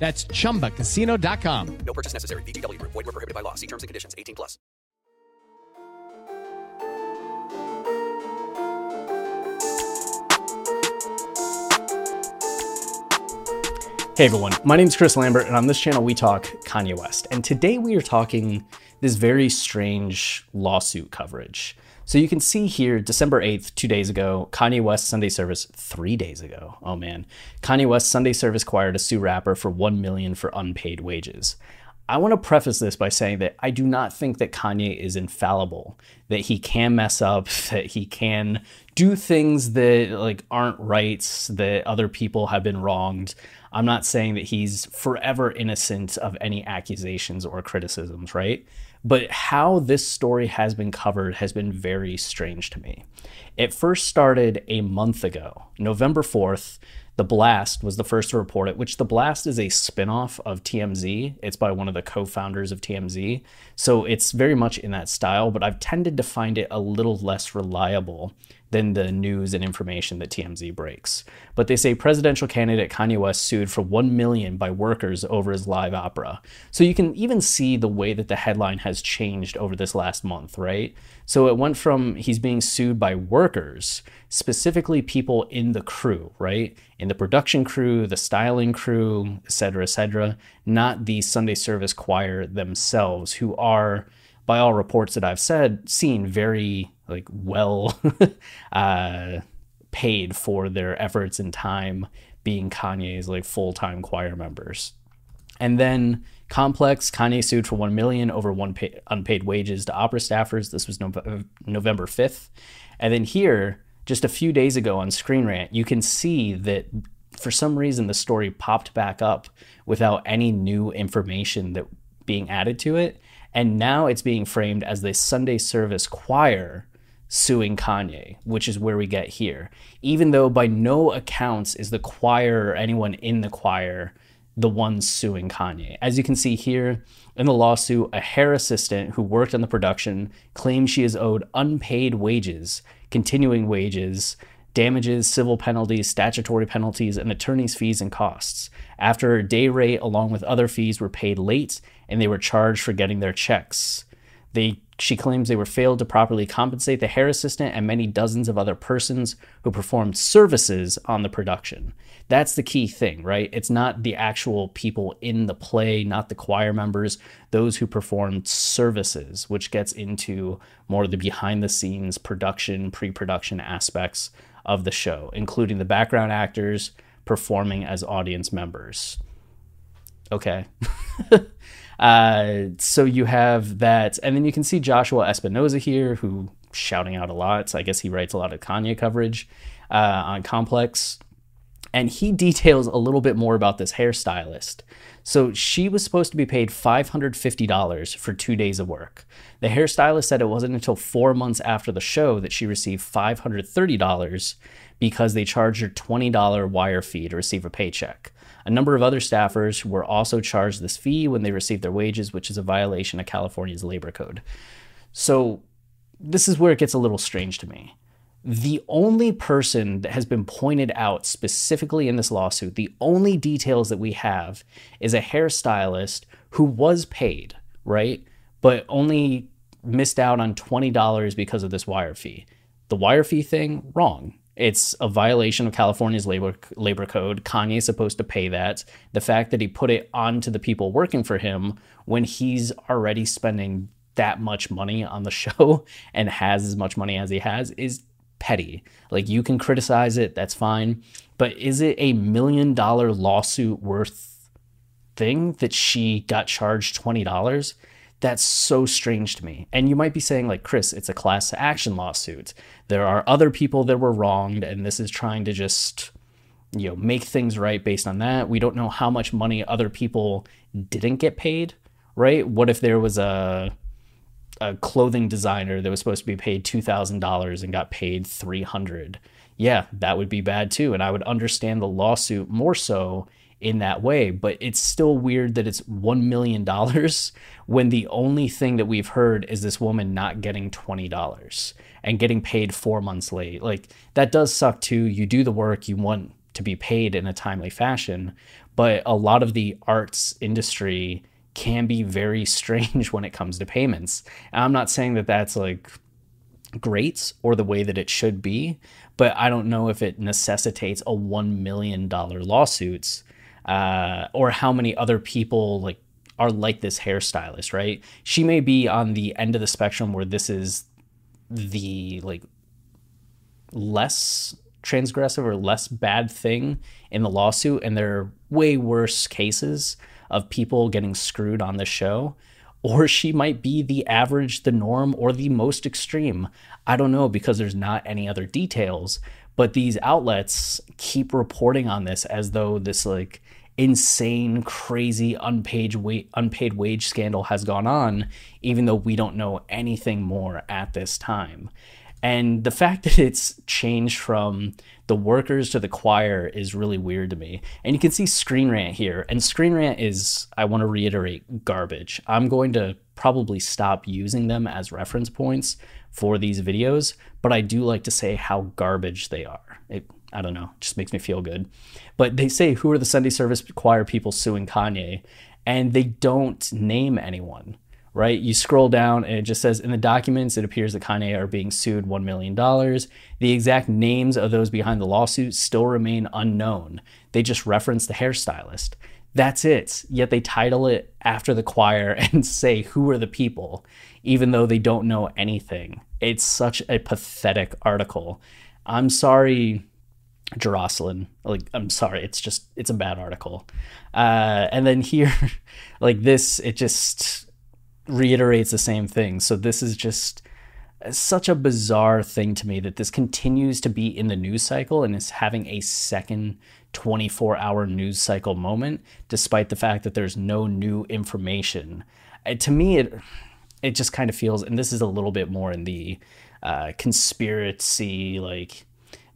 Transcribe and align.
That's 0.00 0.24
chumbacasino.com. 0.24 1.78
No 1.86 1.92
purchase 1.92 2.14
necessary. 2.14 2.42
VGW 2.42 2.78
Group. 2.78 2.92
Void 2.92 3.06
were 3.06 3.12
prohibited 3.12 3.34
by 3.34 3.42
law. 3.42 3.54
See 3.54 3.68
terms 3.68 3.84
and 3.84 3.88
conditions. 3.88 4.14
18 4.18 4.34
plus. 4.34 4.58
Hey 14.16 14.26
everyone, 14.26 14.52
my 14.66 14.76
name 14.76 14.86
is 14.86 14.96
Chris 14.98 15.16
Lambert, 15.16 15.46
and 15.46 15.56
on 15.56 15.66
this 15.66 15.80
channel 15.80 16.04
we 16.04 16.12
talk 16.12 16.44
Kanye 16.66 16.94
West. 16.94 17.26
And 17.30 17.42
today 17.42 17.78
we 17.78 17.96
are 17.96 18.02
talking 18.02 18.66
this 19.00 19.14
very 19.14 19.48
strange 19.48 20.46
lawsuit 20.52 21.10
coverage. 21.10 21.74
So 22.10 22.18
you 22.18 22.28
can 22.28 22.40
see 22.40 22.66
here, 22.66 22.98
December 22.98 23.40
8th, 23.40 23.72
two 23.76 23.86
days 23.86 24.10
ago, 24.10 24.48
Kanye 24.50 24.82
West 24.82 25.06
Sunday 25.06 25.28
service, 25.28 25.68
three 25.76 26.16
days 26.16 26.40
ago. 26.40 26.76
Oh 26.82 26.96
man. 26.96 27.24
Kanye 27.62 27.86
West 27.86 28.10
Sunday 28.10 28.32
service 28.32 28.64
choir 28.64 28.90
to 28.90 28.98
sue 28.98 29.20
rapper 29.20 29.54
for 29.54 29.70
one 29.70 30.00
million 30.00 30.34
for 30.34 30.50
unpaid 30.52 30.98
wages. 31.02 31.54
I 32.08 32.16
want 32.16 32.32
to 32.32 32.36
preface 32.36 32.80
this 32.80 32.96
by 32.96 33.10
saying 33.10 33.38
that 33.38 33.54
I 33.60 33.70
do 33.70 33.86
not 33.86 34.12
think 34.12 34.38
that 34.38 34.50
Kanye 34.50 34.98
is 34.98 35.14
infallible, 35.14 36.00
that 36.26 36.40
he 36.40 36.58
can 36.58 36.96
mess 36.96 37.22
up, 37.22 37.46
that 37.70 37.86
he 37.86 38.06
can 38.06 38.64
do 38.96 39.14
things 39.14 39.74
that 39.74 40.10
like 40.10 40.44
aren't 40.50 40.80
right, 40.80 41.20
that 41.50 41.86
other 41.86 42.08
people 42.08 42.48
have 42.48 42.64
been 42.64 42.82
wronged. 42.82 43.36
I'm 43.72 43.86
not 43.86 44.04
saying 44.04 44.34
that 44.34 44.46
he's 44.46 44.86
forever 44.86 45.52
innocent 45.52 46.18
of 46.18 46.36
any 46.40 46.66
accusations 46.66 47.46
or 47.46 47.62
criticisms, 47.62 48.34
right? 48.34 48.66
But 49.04 49.30
how 49.30 49.78
this 49.78 50.06
story 50.06 50.48
has 50.48 50.74
been 50.74 50.90
covered 50.90 51.36
has 51.36 51.52
been 51.52 51.72
very 51.72 52.16
strange 52.16 52.70
to 52.70 52.80
me. 52.80 53.04
It 53.56 53.72
first 53.72 54.06
started 54.06 54.62
a 54.68 54.82
month 54.82 55.24
ago, 55.24 55.64
November 55.78 56.22
4th. 56.22 56.78
The 57.16 57.24
Blast 57.24 57.82
was 57.82 57.96
the 57.96 58.04
first 58.04 58.30
to 58.30 58.38
report 58.38 58.68
it, 58.68 58.76
which 58.76 58.96
The 58.96 59.04
Blast 59.04 59.46
is 59.46 59.58
a 59.58 59.66
spinoff 59.66 60.40
of 60.46 60.62
TMZ. 60.62 61.34
It's 61.42 61.56
by 61.56 61.70
one 61.70 61.88
of 61.88 61.94
the 61.94 62.02
co 62.02 62.24
founders 62.24 62.72
of 62.72 62.80
TMZ. 62.80 63.42
So 63.76 64.04
it's 64.04 64.32
very 64.32 64.54
much 64.54 64.78
in 64.78 64.90
that 64.92 65.08
style, 65.08 65.50
but 65.50 65.62
I've 65.62 65.80
tended 65.80 66.16
to 66.16 66.22
find 66.22 66.56
it 66.56 66.68
a 66.70 66.80
little 66.80 67.16
less 67.16 67.54
reliable 67.54 68.32
than 68.70 68.92
the 68.92 69.10
news 69.10 69.52
and 69.52 69.64
information 69.64 70.18
that 70.18 70.30
TMZ 70.30 70.74
breaks. 70.74 71.24
But 71.54 71.66
they 71.66 71.76
say 71.76 71.94
presidential 71.94 72.46
candidate 72.46 72.90
Kanye 72.90 73.18
West 73.18 73.42
sued 73.42 73.70
for 73.70 73.82
1 73.82 74.16
million 74.16 74.56
by 74.56 74.70
workers 74.70 75.24
over 75.28 75.50
his 75.50 75.66
live 75.66 75.92
opera. 75.92 76.40
So 76.70 76.84
you 76.84 76.94
can 76.94 77.14
even 77.16 77.40
see 77.40 77.76
the 77.76 77.88
way 77.88 78.12
that 78.12 78.28
the 78.28 78.36
headline 78.36 78.78
has 78.78 79.02
changed 79.02 79.56
over 79.56 79.74
this 79.74 79.94
last 79.94 80.22
month, 80.24 80.56
right? 80.56 80.94
So 81.26 81.48
it 81.48 81.56
went 81.56 81.76
from 81.76 82.14
he's 82.14 82.38
being 82.38 82.60
sued 82.60 83.00
by 83.00 83.14
workers, 83.14 84.02
specifically 84.28 85.02
people 85.02 85.44
in 85.44 85.72
the 85.72 85.82
crew, 85.82 86.32
right? 86.38 86.76
In 86.98 87.08
the 87.08 87.14
production 87.14 87.64
crew, 87.64 88.06
the 88.06 88.16
styling 88.16 88.72
crew, 88.72 89.38
et 89.44 89.52
cetera, 89.52 89.82
et 89.82 89.86
cetera, 89.86 90.38
not 90.64 91.06
the 91.06 91.20
Sunday 91.22 91.54
service 91.56 91.92
choir 91.92 92.46
themselves 92.46 93.34
who 93.34 93.56
are 93.56 94.06
by 94.46 94.58
all 94.58 94.74
reports 94.74 95.14
that 95.14 95.22
I've 95.22 95.38
said, 95.38 95.88
seen 95.88 96.26
very 96.26 96.90
like 97.10 97.28
well 97.30 97.98
uh, 98.72 99.40
paid 99.90 100.36
for 100.36 100.68
their 100.68 101.00
efforts 101.00 101.38
and 101.38 101.52
time 101.52 102.06
being 102.44 102.70
Kanye's 102.70 103.28
like 103.28 103.44
full 103.44 103.72
time 103.72 104.02
choir 104.02 104.36
members. 104.36 104.92
And 105.58 105.78
then 105.78 106.24
Complex, 106.48 107.10
Kanye 107.10 107.44
sued 107.44 107.66
for 107.66 107.76
one 107.76 107.94
million 107.94 108.30
over 108.30 108.52
one 108.52 108.74
pay, 108.74 108.98
unpaid 109.08 109.44
wages 109.44 109.84
to 109.84 109.94
opera 109.94 110.18
staffers. 110.18 110.70
This 110.70 110.86
was 110.86 110.98
no, 110.98 111.12
November 111.66 112.06
fifth, 112.06 112.50
and 112.98 113.12
then 113.12 113.24
here, 113.24 113.84
just 114.06 114.24
a 114.24 114.28
few 114.28 114.52
days 114.52 114.76
ago 114.76 114.98
on 114.98 115.10
Screen 115.10 115.44
Rant, 115.44 115.74
you 115.74 115.84
can 115.84 116.02
see 116.02 116.54
that 116.54 116.86
for 117.38 117.50
some 117.50 117.78
reason 117.78 118.06
the 118.06 118.14
story 118.14 118.50
popped 118.50 118.92
back 118.94 119.22
up 119.22 119.48
without 119.86 120.22
any 120.26 120.50
new 120.50 120.90
information 120.90 121.74
that 121.74 121.86
being 122.26 122.50
added 122.50 122.78
to 122.80 122.96
it, 122.96 123.20
and 123.54 123.78
now 123.78 124.06
it's 124.06 124.22
being 124.22 124.44
framed 124.44 124.82
as 124.82 125.02
the 125.02 125.12
Sunday 125.12 125.58
service 125.58 126.06
choir 126.06 126.86
suing 127.30 127.76
Kanye, 127.76 128.36
which 128.44 128.68
is 128.68 128.78
where 128.78 128.96
we 128.96 129.06
get 129.06 129.28
here. 129.28 129.70
Even 130.02 130.32
though 130.32 130.50
by 130.50 130.66
no 130.66 131.12
accounts 131.12 131.76
is 131.76 131.90
the 131.90 131.98
choir 131.98 132.66
or 132.66 132.74
anyone 132.74 133.14
in 133.14 133.40
the 133.40 133.48
choir 133.48 134.12
the 134.56 134.68
ones 134.68 135.08
suing 135.08 135.48
Kanye. 135.48 135.96
As 136.02 136.18
you 136.18 136.24
can 136.24 136.34
see 136.34 136.56
here 136.56 137.04
in 137.36 137.46
the 137.46 137.54
lawsuit, 137.54 138.10
a 138.12 138.20
hair 138.20 138.52
assistant 138.52 139.14
who 139.14 139.22
worked 139.22 139.54
on 139.54 139.60
the 139.60 139.68
production 139.68 140.32
claims 140.54 140.90
she 140.90 141.04
is 141.04 141.14
owed 141.16 141.48
unpaid 141.54 142.16
wages, 142.16 142.82
continuing 143.10 143.68
wages, 143.68 144.36
damages, 144.74 145.28
civil 145.28 145.56
penalties, 145.56 146.10
statutory 146.10 146.66
penalties, 146.66 147.16
and 147.16 147.30
attorney's 147.30 147.76
fees 147.76 148.00
and 148.00 148.10
costs. 148.10 148.70
After 148.98 149.30
her 149.30 149.42
day 149.42 149.68
rate, 149.68 150.00
along 150.00 150.30
with 150.30 150.42
other 150.42 150.66
fees, 150.66 151.00
were 151.00 151.08
paid 151.08 151.38
late 151.38 151.80
and 152.08 152.20
they 152.20 152.28
were 152.28 152.38
charged 152.38 152.82
for 152.82 152.92
getting 152.92 153.20
their 153.20 153.32
checks. 153.32 154.04
They, 154.52 154.80
she 154.98 155.16
claims 155.16 155.48
they 155.48 155.56
were 155.56 155.64
failed 155.64 156.00
to 156.00 156.04
properly 156.04 156.46
compensate 156.46 157.00
the 157.00 157.06
hair 157.06 157.28
assistant 157.28 157.74
and 157.74 157.86
many 157.86 158.06
dozens 158.06 158.48
of 158.48 158.58
other 158.58 158.74
persons 158.74 159.36
who 159.62 159.70
performed 159.70 160.16
services 160.16 160.98
on 161.04 161.22
the 161.22 161.28
production. 161.28 161.92
That's 162.28 162.54
the 162.54 162.62
key 162.62 162.86
thing, 162.86 163.22
right? 163.22 163.48
It's 163.52 163.70
not 163.70 164.02
the 164.02 164.14
actual 164.14 164.68
people 164.68 165.16
in 165.20 165.46
the 165.46 165.54
play, 165.54 166.04
not 166.04 166.28
the 166.28 166.34
choir 166.34 166.72
members, 166.72 167.18
those 167.50 167.78
who 167.78 167.86
performed 167.86 168.46
services, 168.46 169.50
which 169.50 169.70
gets 169.70 169.92
into 169.92 170.60
more 170.88 171.04
of 171.04 171.10
the 171.10 171.16
behind 171.16 171.62
the 171.62 171.68
scenes 171.68 172.18
production, 172.18 172.90
pre 172.90 173.10
production 173.10 173.60
aspects 173.60 174.30
of 174.64 174.84
the 174.84 174.90
show, 174.90 175.30
including 175.32 175.78
the 175.78 175.84
background 175.84 176.30
actors 176.32 176.92
performing 177.24 177.84
as 177.84 178.04
audience 178.04 178.52
members. 178.52 179.18
Okay. 180.32 180.66
uh, 182.00 182.70
so 182.78 183.04
you 183.04 183.26
have 183.26 183.78
that, 183.78 184.18
and 184.22 184.34
then 184.34 184.46
you 184.46 184.52
can 184.52 184.64
see 184.64 184.80
Joshua 184.80 185.26
Espinoza 185.26 185.78
here, 185.78 186.14
who 186.16 186.48
shouting 186.72 187.14
out 187.14 187.28
a 187.28 187.34
lot. 187.34 187.68
So 187.68 187.78
I 187.78 187.82
guess 187.82 188.00
he 188.00 188.08
writes 188.08 188.32
a 188.32 188.38
lot 188.38 188.54
of 188.54 188.60
Kanye 188.60 188.96
coverage 188.96 189.46
uh, 189.90 190.22
on 190.24 190.42
Complex, 190.42 191.18
and 191.92 192.08
he 192.08 192.32
details 192.32 192.86
a 192.86 192.96
little 192.96 193.20
bit 193.20 193.36
more 193.36 193.54
about 193.54 193.76
this 193.76 193.92
hairstylist. 193.92 194.80
So 195.22 195.52
she 195.52 195.90
was 195.90 196.02
supposed 196.02 196.30
to 196.30 196.38
be 196.38 196.46
paid 196.46 196.70
$550 196.70 198.16
for 198.16 198.32
two 198.32 198.56
days 198.56 198.80
of 198.80 198.88
work. 198.88 199.26
The 199.60 199.68
hairstylist 199.68 200.24
said 200.24 200.40
it 200.40 200.46
wasn't 200.46 200.74
until 200.74 200.96
four 200.96 201.34
months 201.34 201.60
after 201.60 201.92
the 201.92 202.00
show 202.00 202.40
that 202.40 202.52
she 202.52 202.66
received 202.66 203.12
$530 203.12 204.54
because 204.98 205.34
they 205.34 205.44
charged 205.44 205.82
her 205.82 205.88
$20 205.90 206.70
wire 206.70 207.02
fee 207.02 207.28
to 207.28 207.36
receive 207.36 207.66
a 207.66 207.70
paycheck. 207.70 208.32
A 208.64 208.70
number 208.70 208.94
of 208.94 209.02
other 209.02 209.20
staffers 209.20 209.84
were 209.84 210.04
also 210.04 210.40
charged 210.40 210.80
this 210.80 210.96
fee 210.96 211.28
when 211.28 211.42
they 211.42 211.52
received 211.52 211.82
their 211.82 211.92
wages, 211.92 212.32
which 212.32 212.50
is 212.50 212.58
a 212.58 212.62
violation 212.62 213.20
of 213.20 213.26
California's 213.26 213.84
labor 213.84 214.10
code. 214.10 214.42
So, 215.12 215.62
this 216.18 216.48
is 216.48 216.58
where 216.58 216.72
it 216.72 216.78
gets 216.78 216.92
a 216.92 216.98
little 216.98 217.18
strange 217.18 217.58
to 217.58 217.68
me. 217.68 217.96
The 218.44 218.82
only 218.88 219.32
person 219.32 220.00
that 220.02 220.12
has 220.12 220.24
been 220.24 220.44
pointed 220.44 220.92
out 220.94 221.26
specifically 221.26 222.08
in 222.08 222.16
this 222.16 222.30
lawsuit, 222.30 222.74
the 222.74 222.94
only 223.00 223.36
details 223.36 223.88
that 223.88 223.98
we 223.98 224.12
have 224.12 224.64
is 224.98 225.14
a 225.14 225.20
hairstylist 225.20 226.24
who 226.50 226.64
was 226.64 227.04
paid, 227.06 227.56
right? 227.84 228.22
But 228.60 228.84
only 228.88 229.48
missed 229.82 230.18
out 230.18 230.40
on 230.40 230.54
$20 230.54 231.36
because 231.36 231.62
of 231.62 231.70
this 231.70 231.86
wire 231.86 232.14
fee. 232.14 232.46
The 232.88 232.96
wire 232.96 233.24
fee 233.24 233.42
thing, 233.42 233.92
wrong. 233.94 234.34
It's 234.60 234.94
a 235.00 235.08
violation 235.08 235.66
of 235.66 235.72
California's 235.72 236.26
labor 236.26 236.54
labor 236.76 237.06
code. 237.06 237.44
Kanye 237.44 237.78
is 237.78 237.86
supposed 237.86 238.18
to 238.18 238.24
pay 238.24 238.48
that. 238.48 238.84
The 239.14 239.20
fact 239.22 239.50
that 239.52 239.60
he 239.62 239.68
put 239.68 239.90
it 239.90 240.10
onto 240.12 240.50
the 240.50 240.58
people 240.58 240.92
working 240.92 241.24
for 241.24 241.38
him 241.38 241.78
when 242.04 242.24
he's 242.24 242.70
already 242.90 243.24
spending 243.24 243.88
that 244.16 244.38
much 244.38 244.70
money 244.70 245.02
on 245.02 245.22
the 245.22 245.30
show 245.42 245.86
and 246.12 246.28
has 246.28 246.66
as 246.66 246.76
much 246.76 246.98
money 246.98 247.16
as 247.16 247.30
he 247.30 247.38
has 247.38 247.70
is 247.72 248.02
petty. 248.38 248.84
Like 249.10 249.30
you 249.30 249.42
can 249.42 249.58
criticize 249.58 250.18
it, 250.18 250.34
that's 250.34 250.54
fine, 250.54 251.02
but 251.38 251.56
is 251.56 251.80
it 251.80 251.94
a 251.96 252.12
million 252.12 252.74
dollar 252.74 253.12
lawsuit 253.12 253.82
worth 253.82 254.50
thing 255.16 255.52
that 255.54 255.72
she 255.72 256.20
got 256.20 256.48
charged 256.48 257.02
$20? 257.02 257.74
That's 258.20 258.42
so 258.42 258.86
strange 258.86 259.36
to 259.36 259.44
me. 259.44 259.66
And 259.72 259.88
you 259.88 259.96
might 259.96 260.12
be 260.12 260.20
saying, 260.20 260.46
like, 260.46 260.62
Chris, 260.62 260.92
it's 260.92 261.08
a 261.08 261.14
class 261.14 261.54
action 261.54 261.96
lawsuit. 261.96 262.52
There 262.88 263.06
are 263.06 263.24
other 263.26 263.50
people 263.50 263.84
that 263.84 263.98
were 263.98 264.12
wronged, 264.12 264.62
and 264.62 264.84
this 264.84 265.00
is 265.00 265.10
trying 265.10 265.44
to 265.46 265.52
just, 265.52 266.10
you 266.76 266.90
know, 266.90 266.96
make 266.96 267.24
things 267.24 267.58
right 267.58 267.82
based 267.82 268.06
on 268.06 268.18
that. 268.18 268.48
We 268.48 268.58
don't 268.58 268.76
know 268.76 268.90
how 268.90 269.10
much 269.10 269.32
money 269.32 269.64
other 269.64 269.88
people 269.88 270.46
didn't 270.90 271.16
get 271.16 271.36
paid, 271.36 271.74
right? 272.14 272.46
What 272.46 272.68
if 272.68 272.80
there 272.80 273.00
was 273.00 273.16
a 273.16 273.72
a 274.60 274.76
clothing 274.76 275.28
designer 275.28 275.80
that 275.80 275.90
was 275.90 275.98
supposed 275.98 276.22
to 276.22 276.26
be 276.26 276.36
paid 276.36 276.64
$2,000 276.64 277.62
and 277.62 277.72
got 277.72 277.90
paid 277.90 278.26
300. 278.26 279.18
Yeah, 279.56 279.86
that 279.92 280.18
would 280.18 280.28
be 280.28 280.42
bad 280.42 280.70
too. 280.70 280.92
And 280.94 281.02
I 281.02 281.10
would 281.10 281.22
understand 281.22 281.80
the 281.80 281.88
lawsuit 281.88 282.48
more 282.48 282.74
so 282.74 283.26
in 283.60 283.78
that 283.78 284.02
way, 284.02 284.30
but 284.30 284.56
it's 284.60 284.80
still 284.80 285.18
weird 285.18 285.54
that 285.54 285.66
it's 285.66 285.82
$1 285.82 286.22
million 286.22 286.64
when 287.66 287.90
the 287.90 288.06
only 288.08 288.48
thing 288.48 288.76
that 288.76 288.86
we've 288.86 289.08
heard 289.08 289.44
is 289.48 289.62
this 289.62 289.80
woman 289.80 290.14
not 290.14 290.40
getting 290.40 290.70
$20 290.70 291.72
and 292.02 292.18
getting 292.18 292.40
paid 292.40 292.74
four 292.74 293.02
months 293.02 293.32
late. 293.32 293.62
Like, 293.62 293.88
that 294.14 294.32
does 294.32 294.52
suck 294.52 294.80
too. 294.80 295.02
You 295.02 295.26
do 295.26 295.44
the 295.44 295.52
work, 295.52 295.88
you 295.88 295.96
want 295.96 296.32
to 296.54 296.62
be 296.62 296.74
paid 296.74 297.14
in 297.14 297.26
a 297.26 297.32
timely 297.32 297.70
fashion, 297.70 298.34
but 298.76 299.02
a 299.04 299.14
lot 299.14 299.42
of 299.42 299.52
the 299.52 299.76
arts 299.86 300.36
industry 300.40 301.22
can 301.52 301.86
be 301.86 302.02
very 302.02 302.44
strange 302.46 303.12
when 303.12 303.24
it 303.24 303.32
comes 303.32 303.58
to 303.58 303.66
payments. 303.66 304.22
And 304.52 304.64
I'm 304.64 304.72
not 304.72 304.90
saying 304.90 305.14
that 305.14 305.26
that's 305.26 305.56
like 305.56 305.90
great 306.80 307.32
or 307.42 307.54
the 307.56 307.64
way 307.64 307.82
that 307.82 307.98
it 307.98 308.08
should 308.08 308.40
be, 308.40 308.78
but 309.16 309.36
I 309.36 309.50
don't 309.50 309.68
know 309.68 309.90
if 309.90 310.00
it 310.00 310.18
necessitates 310.18 311.02
a 311.02 311.10
$1 311.10 311.58
million 311.58 312.08
lawsuits 312.08 313.24
uh, 313.70 314.26
or 314.32 314.50
how 314.50 314.72
many 314.72 314.96
other 314.96 315.20
people 315.20 315.80
like 315.80 316.02
are 316.40 316.50
like 316.50 316.80
this 316.80 316.98
hairstylist, 316.98 317.72
right? 317.72 318.02
She 318.24 318.42
may 318.42 318.58
be 318.58 318.88
on 318.88 319.14
the 319.14 319.36
end 319.36 319.54
of 319.54 319.60
the 319.60 319.66
spectrum 319.68 320.12
where 320.12 320.24
this 320.24 320.50
is 320.50 320.84
the 321.48 322.20
like 322.24 322.42
less 323.72 324.56
transgressive 324.82 325.44
or 325.44 325.54
less 325.54 325.86
bad 325.86 326.32
thing 326.32 326.80
in 327.12 327.22
the 327.22 327.30
lawsuit 327.30 327.84
and 327.84 327.96
there 327.96 328.18
are 328.18 328.32
way 328.48 328.76
worse 328.76 329.28
cases 329.28 329.96
of 330.30 330.50
people 330.50 330.88
getting 330.88 331.14
screwed 331.14 331.62
on 331.62 331.76
the 331.76 331.84
show 331.84 332.34
or 332.82 333.06
she 333.06 333.30
might 333.30 333.62
be 333.62 333.82
the 333.82 334.04
average, 334.06 334.64
the 334.64 334.72
norm, 334.72 335.14
or 335.18 335.32
the 335.32 335.50
most 335.50 335.84
extreme. 335.84 336.48
I 336.86 336.96
don't 336.96 337.12
know 337.12 337.28
because 337.28 337.58
there's 337.58 337.74
not 337.74 338.02
any 338.06 338.26
other 338.26 338.46
details. 338.46 339.20
But 339.54 339.74
these 339.74 339.98
outlets 340.00 340.80
keep 340.96 341.34
reporting 341.34 341.86
on 341.86 342.04
this 342.04 342.24
as 342.24 342.52
though 342.52 342.78
this 342.78 343.04
like 343.04 343.42
insane, 343.80 344.62
crazy 344.62 345.34
unpaid 345.40 345.94
wa- 345.94 346.20
unpaid 346.34 346.74
wage 346.74 347.06
scandal 347.06 347.44
has 347.44 347.64
gone 347.64 347.86
on, 347.86 348.28
even 348.60 348.84
though 348.84 348.94
we 348.94 349.16
don't 349.16 349.36
know 349.36 349.62
anything 349.70 350.20
more 350.20 350.62
at 350.68 350.92
this 350.92 351.16
time. 351.16 351.70
And 352.22 352.62
the 352.62 352.70
fact 352.70 353.02
that 353.04 353.18
it's 353.18 353.58
changed 353.66 354.18
from 354.18 354.74
the 355.06 355.16
workers 355.16 355.70
to 355.70 355.80
the 355.80 355.88
choir 355.88 356.46
is 356.46 356.74
really 356.74 356.98
weird 356.98 357.30
to 357.30 357.36
me. 357.36 357.62
And 357.82 357.96
you 357.96 358.00
can 358.00 358.10
see 358.10 358.26
Screen 358.26 358.70
Rant 358.70 358.96
here. 358.96 359.24
And 359.30 359.42
Screen 359.42 359.72
Rant 359.72 359.98
is, 359.98 360.46
I 360.58 360.66
want 360.66 360.82
to 360.82 360.86
reiterate, 360.86 361.64
garbage. 361.64 362.20
I'm 362.26 362.48
going 362.48 362.74
to 362.74 362.98
probably 363.14 363.60
stop 363.60 364.06
using 364.06 364.48
them 364.48 364.66
as 364.66 364.92
reference 364.92 365.30
points 365.30 365.78
for 366.10 366.36
these 366.36 366.60
videos, 366.60 367.14
but 367.40 367.50
I 367.50 367.62
do 367.62 367.82
like 367.82 368.04
to 368.04 368.10
say 368.10 368.34
how 368.34 368.72
garbage 368.76 369.30
they 369.30 369.46
are. 369.46 369.80
It, 369.88 370.04
I 370.32 370.42
don't 370.42 370.54
know, 370.54 370.70
just 370.80 370.96
makes 370.96 371.12
me 371.12 371.18
feel 371.18 371.42
good. 371.42 371.68
But 372.16 372.36
they 372.36 372.48
say, 372.48 372.74
who 372.74 372.90
are 372.92 372.98
the 372.98 373.04
Sunday 373.04 373.30
service 373.30 373.62
choir 373.74 374.04
people 374.04 374.32
suing 374.32 374.66
Kanye? 374.66 375.22
And 375.66 375.92
they 375.92 376.04
don't 376.04 376.72
name 376.72 377.18
anyone 377.18 377.76
right? 378.12 378.40
You 378.40 378.54
scroll 378.54 378.88
down 378.88 379.24
and 379.24 379.36
it 379.36 379.42
just 379.42 379.62
says 379.62 379.78
in 379.78 379.92
the 379.92 379.96
documents, 379.96 380.56
it 380.56 380.64
appears 380.64 380.94
that 380.94 381.02
Kanye 381.02 381.38
are 381.38 381.46
being 381.46 381.70
sued 381.70 382.06
$1 382.06 382.24
million. 382.24 382.56
The 382.56 383.52
exact 383.52 383.88
names 383.88 384.36
of 384.36 384.50
those 384.50 384.68
behind 384.68 385.00
the 385.00 385.06
lawsuit 385.06 385.54
still 385.54 385.86
remain 385.86 386.28
unknown. 386.32 387.02
They 387.30 387.44
just 387.44 387.66
reference 387.66 388.08
the 388.08 388.14
hairstylist. 388.14 388.94
That's 389.32 389.64
it. 389.64 390.04
Yet 390.10 390.30
they 390.30 390.40
title 390.40 390.88
it 390.88 391.14
after 391.22 391.54
the 391.54 391.62
choir 391.62 392.10
and 392.32 392.44
say, 392.44 392.82
Who 392.82 393.08
are 393.10 393.18
the 393.18 393.28
people? 393.28 393.84
even 394.22 394.50
though 394.50 394.66
they 394.66 394.78
don't 394.78 395.08
know 395.08 395.30
anything. 395.36 396.00
It's 396.20 396.44
such 396.44 396.82
a 396.88 396.98
pathetic 396.98 397.74
article. 397.82 398.40
I'm 398.84 399.08
sorry, 399.08 399.86
Jerusalem. 400.58 401.28
Like, 401.44 401.62
I'm 401.74 401.90
sorry. 401.90 402.24
It's 402.24 402.40
just, 402.40 402.64
it's 402.76 402.90
a 402.90 402.94
bad 402.94 403.18
article. 403.18 403.66
Uh, 404.12 404.68
and 404.72 404.86
then 404.86 405.00
here, 405.00 405.32
like 406.00 406.22
this, 406.22 406.58
it 406.60 406.76
just, 406.76 407.50
reiterates 408.10 408.70
the 408.70 408.78
same 408.78 409.06
thing. 409.06 409.40
So 409.40 409.56
this 409.56 409.82
is 409.82 409.96
just 409.96 410.42
such 411.10 411.48
a 411.48 411.54
bizarre 411.54 412.22
thing 412.22 412.54
to 412.56 412.66
me 412.66 412.80
that 412.80 412.96
this 412.96 413.10
continues 413.10 413.80
to 413.82 413.88
be 413.88 414.06
in 414.06 414.26
the 414.26 414.36
news 414.36 414.62
cycle 414.62 415.02
and 415.02 415.16
is 415.16 415.30
having 415.30 415.66
a 415.66 415.80
second 415.80 416.58
24 416.92 417.56
hour 417.56 417.86
news 417.86 418.20
cycle 418.20 418.54
moment, 418.54 419.02
despite 419.28 419.68
the 419.68 419.76
fact 419.76 420.04
that 420.04 420.14
there's 420.14 420.36
no 420.36 420.66
new 420.66 421.04
information. 421.04 422.04
Uh, 422.44 422.54
to 422.54 422.70
me, 422.70 422.98
it 422.98 423.14
it 423.82 423.94
just 423.94 424.12
kind 424.12 424.28
of 424.28 424.36
feels, 424.36 424.62
and 424.62 424.78
this 424.78 424.92
is 424.92 425.00
a 425.00 425.06
little 425.06 425.32
bit 425.32 425.50
more 425.50 425.72
in 425.72 425.84
the 425.84 426.18
uh, 426.62 426.92
conspiracy, 426.98 428.38
like 428.38 428.84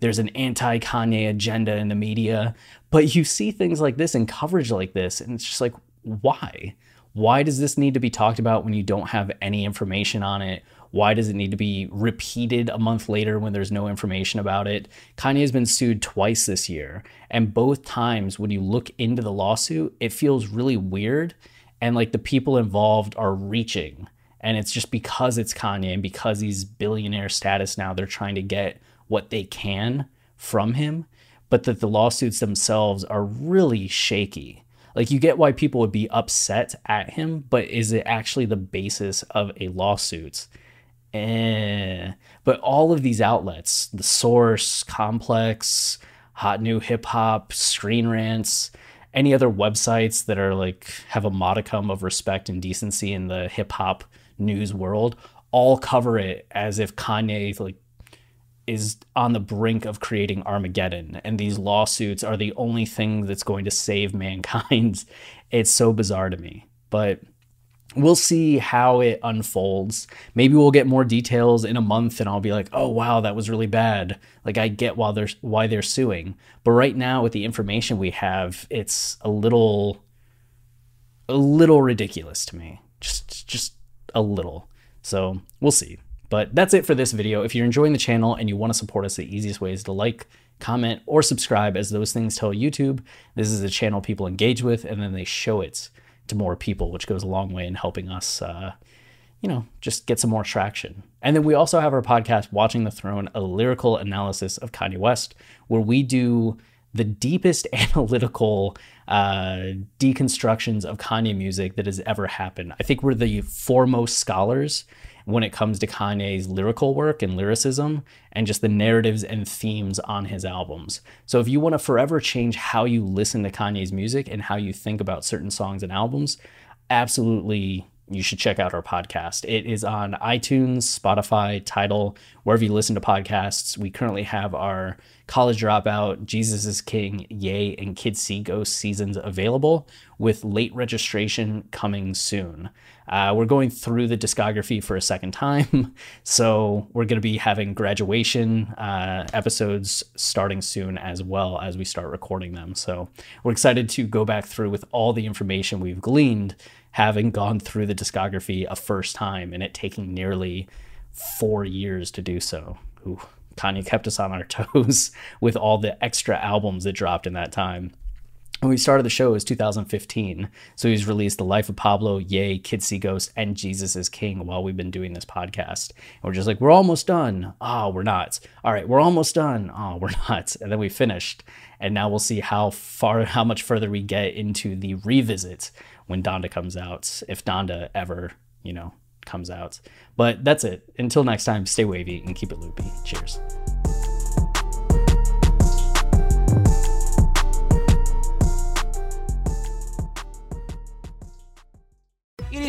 there's 0.05 0.19
an 0.19 0.29
anti 0.37 0.81
Kanye 0.81 1.31
agenda 1.31 1.77
in 1.77 1.89
the 1.89 1.95
media, 1.95 2.55
but 2.91 3.15
you 3.15 3.25
see 3.25 3.51
things 3.51 3.81
like 3.81 3.97
this 3.97 4.15
and 4.15 4.29
coverage 4.29 4.71
like 4.71 4.93
this, 4.93 5.23
and 5.23 5.33
it's 5.33 5.45
just 5.45 5.63
like, 5.63 5.73
why? 6.03 6.75
Why 7.15 7.43
does 7.43 7.59
this 7.59 7.79
need 7.79 7.95
to 7.95 8.01
be 8.01 8.11
talked 8.11 8.39
about 8.39 8.65
when 8.65 8.75
you 8.75 8.83
don't 8.83 9.09
have 9.09 9.31
any 9.41 9.65
information 9.65 10.23
on 10.23 10.43
it? 10.43 10.63
Why 10.91 11.15
does 11.15 11.31
it 11.31 11.37
need 11.37 11.53
to 11.53 11.57
be 11.57 11.89
repeated 11.91 12.69
a 12.69 12.79
month 12.79 13.09
later 13.09 13.39
when 13.39 13.55
there's 13.55 13.73
no 13.73 13.89
information 13.89 14.41
about 14.41 14.67
it? 14.67 14.89
Kanye 15.17 15.41
has 15.41 15.53
been 15.53 15.65
sued 15.65 16.03
twice 16.03 16.45
this 16.45 16.69
year. 16.69 17.03
And 17.31 17.55
both 17.55 17.87
times, 17.87 18.39
when 18.39 18.51
you 18.51 18.61
look 18.61 18.91
into 18.99 19.23
the 19.23 19.33
lawsuit, 19.33 19.97
it 20.01 20.13
feels 20.13 20.49
really 20.49 20.77
weird. 20.77 21.35
And 21.81 21.97
like 21.97 22.13
the 22.13 22.19
people 22.19 22.59
involved 22.59 23.15
are 23.17 23.35
reaching. 23.35 24.07
And 24.41 24.59
it's 24.59 24.71
just 24.71 24.91
because 24.91 25.39
it's 25.39 25.55
Kanye 25.55 25.95
and 25.95 26.03
because 26.03 26.41
he's 26.41 26.67
billionaire 26.67 27.31
status 27.31 27.79
now, 27.79 27.95
they're 27.95 28.05
trying 28.05 28.35
to 28.35 28.43
get 28.43 28.83
what 29.15 29.31
they 29.31 29.45
can 29.45 30.07
from 30.37 30.75
him. 30.75 31.07
But 31.49 31.63
that 31.63 31.79
the 31.79 31.89
lawsuits 31.89 32.41
themselves 32.41 33.05
are 33.05 33.23
really 33.23 33.87
shaky. 33.87 34.65
Like 34.97 35.13
you 35.13 35.21
get 35.21 35.39
why 35.39 35.53
people 35.53 35.81
would 35.81 35.93
be 35.93 36.11
upset 36.11 36.75
at 36.87 37.11
him, 37.11 37.45
but 37.49 37.65
is 37.67 37.93
it 37.93 38.03
actually 38.07 38.47
the 38.47 38.57
basis 38.57 39.23
of 39.31 39.53
a 39.61 39.69
lawsuit? 39.69 40.49
Eh. 41.13 42.13
But 42.43 42.59
all 42.59 42.93
of 42.93 43.03
these 43.03 43.21
outlets, 43.21 43.87
the 43.87 44.03
Source, 44.03 44.83
Complex, 44.83 45.99
Hot 46.35 46.61
New 46.61 46.81
Hip 46.81 47.07
Hop, 47.07 47.53
Screen 47.53 48.09
Rants, 48.09 48.73
any 49.13 49.33
other 49.33 49.49
websites 49.49 50.25
that 50.25 50.39
are 50.39 50.57
like 50.57 50.89
have 51.11 51.25
a 51.25 51.31
modicum 51.31 51.89
of 51.89 52.03
respect 52.03 52.49
and 52.49 52.61
decency 52.61 53.13
in 53.13 53.29
the 53.29 53.49
hip 53.49 53.71
hop 53.71 54.03
news 54.39 54.75
world, 54.75 55.15
all 55.53 55.79
cover 55.79 56.19
it 56.19 56.49
as 56.51 56.81
if 56.81 56.97
Kanye 56.97 57.59
like 57.61 57.77
is 58.67 58.97
on 59.15 59.33
the 59.33 59.41
brink 59.41 59.85
of 59.85 60.01
creating 60.01 60.43
Armageddon, 60.43 61.21
and 61.25 61.39
these 61.39 61.59
lawsuits 61.59 62.25
are 62.25 62.37
the 62.37 62.53
only 62.57 62.87
thing 62.87 63.27
that's 63.27 63.43
going 63.43 63.65
to 63.65 63.71
save 63.71 64.15
mankind. 64.27 65.05
It's 65.51 65.71
so 65.71 65.93
bizarre 65.93 66.31
to 66.31 66.37
me. 66.37 66.67
But 66.91 67.21
we'll 67.97 68.17
see 68.17 68.59
how 68.59 69.01
it 69.01 69.21
unfolds. 69.23 70.07
Maybe 70.35 70.55
we'll 70.55 70.71
get 70.71 70.87
more 70.87 71.05
details 71.05 71.65
in 71.65 71.77
a 71.77 71.81
month 71.81 72.21
and 72.21 72.29
I'll 72.29 72.41
be 72.41 72.53
like, 72.53 72.69
"Oh 72.73 72.89
wow, 72.89 73.21
that 73.21 73.37
was 73.37 73.51
really 73.51 73.67
bad." 73.67 74.19
Like 74.45 74.59
I 74.59 74.69
get 74.69 74.97
why 74.97 75.13
they're 75.13 75.29
why 75.41 75.67
they're 75.67 75.83
suing. 75.83 76.37
But 76.63 76.73
right 76.73 76.97
now 76.97 77.23
with 77.23 77.33
the 77.33 77.45
information 77.45 77.99
we 77.99 78.11
have, 78.11 78.67
it's 78.71 79.17
a 79.21 79.29
little 79.31 80.03
a 81.29 81.35
little 81.35 81.83
ridiculous 81.83 82.45
to 82.47 82.57
me. 82.57 82.81
Just 83.01 83.47
just 83.47 83.75
a 84.15 84.23
little. 84.23 84.69
So, 85.03 85.43
we'll 85.61 85.71
see. 85.71 85.99
But 86.31 86.55
that's 86.55 86.75
it 86.75 86.87
for 86.87 86.95
this 86.95 87.13
video. 87.13 87.43
If 87.43 87.55
you're 87.55 87.67
enjoying 87.67 87.93
the 87.93 87.99
channel 87.99 88.35
and 88.35 88.49
you 88.49 88.57
want 88.57 88.73
to 88.73 88.79
support 88.79 89.05
us, 89.05 89.17
the 89.17 89.37
easiest 89.37 89.61
way 89.61 89.73
is 89.73 89.85
to 89.85 89.93
like, 89.93 90.27
comment, 90.61 91.03
or 91.07 91.23
subscribe 91.23 91.77
as 91.77 91.91
those 91.91 92.13
things 92.13 92.37
tell 92.37 92.53
YouTube 92.53 93.01
this 93.35 93.51
is 93.51 93.63
a 93.63 93.69
channel 93.69 94.01
people 94.01 94.27
engage 94.27 94.63
with 94.63 94.85
and 94.85 95.03
then 95.03 95.13
they 95.13 95.25
show 95.25 95.61
it 95.61 95.91
to 96.29 96.35
more 96.35 96.57
people, 96.57 96.91
which 96.91 97.07
goes 97.07 97.23
a 97.23 97.27
long 97.27 97.53
way 97.53 97.67
in 97.67 97.75
helping 97.75 98.09
us, 98.09 98.41
uh, 98.41 98.73
you 99.41 99.49
know, 99.49 99.67
just 99.81 100.07
get 100.07 100.19
some 100.19 100.31
more 100.31 100.45
traction. 100.45 101.03
And 101.21 101.37
then 101.37 101.43
we 101.43 101.55
also 101.55 101.81
have 101.81 101.93
our 101.93 102.03
podcast, 102.03 102.51
Watching 102.51 102.85
the 102.85 102.91
Throne, 102.91 103.29
a 103.35 103.43
lyrical 103.43 103.99
analysis 103.99 104.57
of 104.59 104.73
Kanye 104.73 104.97
West, 104.97 105.35
where 105.69 105.83
we 105.83 106.03
do 106.03 106.57
the 106.95 107.05
deepest 107.05 107.67
analytical 107.73 108.77
uh, 109.07 109.75
deconstructions 109.99 110.85
of 110.85 110.97
Kanye 110.97 111.37
music 111.37 111.77
that 111.77 111.85
has 111.87 112.01
ever 112.01 112.27
happened. 112.27 112.73
I 112.81 112.85
think 112.85 113.03
we're 113.03 113.15
the 113.15 113.43
foremost 113.43 114.19
scholars 114.19 114.85
when 115.25 115.43
it 115.43 115.53
comes 115.53 115.79
to 115.79 115.87
Kanye's 115.87 116.49
lyrical 116.49 116.95
work 116.95 117.23
and 117.23 117.37
lyricism 117.37 118.05
and 118.33 118.47
just 118.47 118.61
the 118.61 118.69
narratives 118.69 119.25
and 119.25 119.49
themes 119.49 119.99
on 120.01 120.27
his 120.27 120.45
albums. 120.45 121.01
So 121.25 121.41
if 121.41 121.49
you 121.49 121.61
want 121.61 121.73
to 121.73 121.79
forever 121.79 122.21
change 122.21 122.57
how 122.57 122.85
you 122.85 123.05
listen 123.05 123.43
to 123.43 123.51
Kanye's 123.51 123.93
music 123.93 124.29
and 124.31 124.43
how 124.43 124.57
you 124.57 124.73
think 124.73 125.01
about 125.01 125.25
certain 125.25 125.51
songs 125.51 125.83
and 125.83 125.91
albums, 125.91 126.37
absolutely 126.91 127.87
you 128.11 128.23
should 128.23 128.39
check 128.39 128.59
out 128.59 128.75
our 128.75 128.83
podcast. 128.83 129.45
It 129.45 129.67
is 129.67 129.85
on 129.85 130.13
iTunes, 130.23 130.99
Spotify, 130.99 131.63
Tidal, 131.65 132.17
wherever 132.43 132.65
you 132.65 132.73
listen 132.73 132.95
to 132.95 133.01
podcasts. 133.01 133.79
We 133.79 133.91
currently 133.91 134.25
have 134.25 134.55
our 134.55 134.97
College 135.27 135.63
Dropout, 135.63 136.27
Jesus 136.27 136.67
is 136.67 136.83
King, 136.83 137.27
Ye, 137.31 137.75
and 137.79 137.97
Kids 137.97 138.21
See 138.21 138.41
Ghosts 138.41 138.77
seasons 138.77 139.17
available 139.17 139.89
with 140.19 140.45
late 140.45 140.75
registration 140.75 141.67
coming 141.71 142.13
soon. 142.13 142.69
Uh, 143.09 143.33
we're 143.35 143.47
going 143.47 143.71
through 143.71 144.07
the 144.07 144.19
discography 144.19 144.85
for 144.85 144.97
a 144.97 145.01
second 145.01 145.33
time, 145.33 145.95
so 146.25 146.89
we're 146.93 147.07
going 147.07 147.17
to 147.17 147.23
be 147.23 147.39
having 147.39 147.73
graduation 147.73 148.67
uh, 148.77 149.27
episodes 149.33 150.05
starting 150.15 150.61
soon 150.61 150.99
as 150.99 151.23
well 151.23 151.59
as 151.59 151.79
we 151.79 151.85
start 151.87 152.11
recording 152.11 152.53
them. 152.53 152.75
So 152.75 153.09
we're 153.43 153.53
excited 153.53 153.89
to 153.91 154.07
go 154.07 154.27
back 154.27 154.45
through 154.45 154.71
with 154.71 154.85
all 154.93 155.15
the 155.15 155.25
information 155.25 155.81
we've 155.81 156.03
gleaned 156.03 156.55
having 156.95 157.33
gone 157.33 157.59
through 157.59 157.87
the 157.87 157.95
discography 157.95 158.65
a 158.71 158.77
first 158.77 159.17
time 159.17 159.53
and 159.53 159.65
it 159.65 159.75
taking 159.75 160.15
nearly 160.15 160.69
four 161.41 161.65
years 161.65 162.09
to 162.13 162.23
do 162.23 162.39
so. 162.39 162.79
Ooh, 163.05 163.21
Kanye 163.57 163.85
kept 163.85 164.07
us 164.07 164.21
on 164.21 164.31
our 164.31 164.45
toes 164.49 165.11
with 165.41 165.57
all 165.57 165.79
the 165.79 166.03
extra 166.03 166.39
albums 166.39 166.85
that 166.85 166.93
dropped 166.93 167.27
in 167.27 167.33
that 167.33 167.51
time. 167.51 167.91
When 168.65 168.71
we 168.71 168.79
started 168.79 169.03
the 169.03 169.11
show, 169.11 169.29
it 169.29 169.33
was 169.33 169.45
2015. 169.45 170.49
So 170.75 170.89
he's 170.89 171.07
released 171.07 171.37
The 171.37 171.45
Life 171.45 171.69
of 171.69 171.77
Pablo, 171.77 172.17
Ye, 172.17 172.59
Kids 172.59 172.87
See 172.87 172.97
Ghost, 172.97 173.31
and 173.37 173.59
Jesus 173.59 173.95
is 173.95 174.09
King 174.09 174.47
while 174.47 174.65
we've 174.65 174.75
been 174.75 174.91
doing 174.91 175.13
this 175.13 175.27
podcast. 175.27 175.91
And 175.91 176.23
we're 176.23 176.33
just 176.33 176.47
like, 176.47 176.63
we're 176.63 176.71
almost 176.71 177.07
done. 177.07 177.53
Oh, 177.61 177.91
we're 177.91 178.05
not. 178.05 178.41
All 178.65 178.73
right, 178.73 178.89
we're 178.89 179.03
almost 179.03 179.35
done. 179.35 179.71
Oh, 179.77 179.99
we're 179.99 180.09
not. 180.31 180.57
And 180.63 180.73
then 180.73 180.79
we 180.79 180.89
finished. 180.89 181.45
And 181.79 181.93
now 181.93 182.09
we'll 182.09 182.19
see 182.19 182.41
how 182.41 182.71
far, 182.71 183.27
how 183.27 183.45
much 183.45 183.61
further 183.61 183.91
we 183.91 184.01
get 184.01 184.33
into 184.33 184.75
the 184.77 184.95
revisit 184.95 185.71
when 186.07 186.23
Donda 186.23 186.51
comes 186.51 186.75
out, 186.75 187.23
if 187.29 187.45
Donda 187.45 187.91
ever, 187.95 188.33
you 188.63 188.73
know, 188.73 188.95
comes 189.27 189.51
out. 189.51 189.79
But 190.17 190.43
that's 190.43 190.65
it. 190.65 190.91
Until 190.99 191.23
next 191.23 191.45
time, 191.45 191.67
stay 191.67 191.85
wavy 191.85 192.23
and 192.25 192.35
keep 192.35 192.51
it 192.51 192.59
loopy. 192.59 192.91
Cheers. 193.05 193.41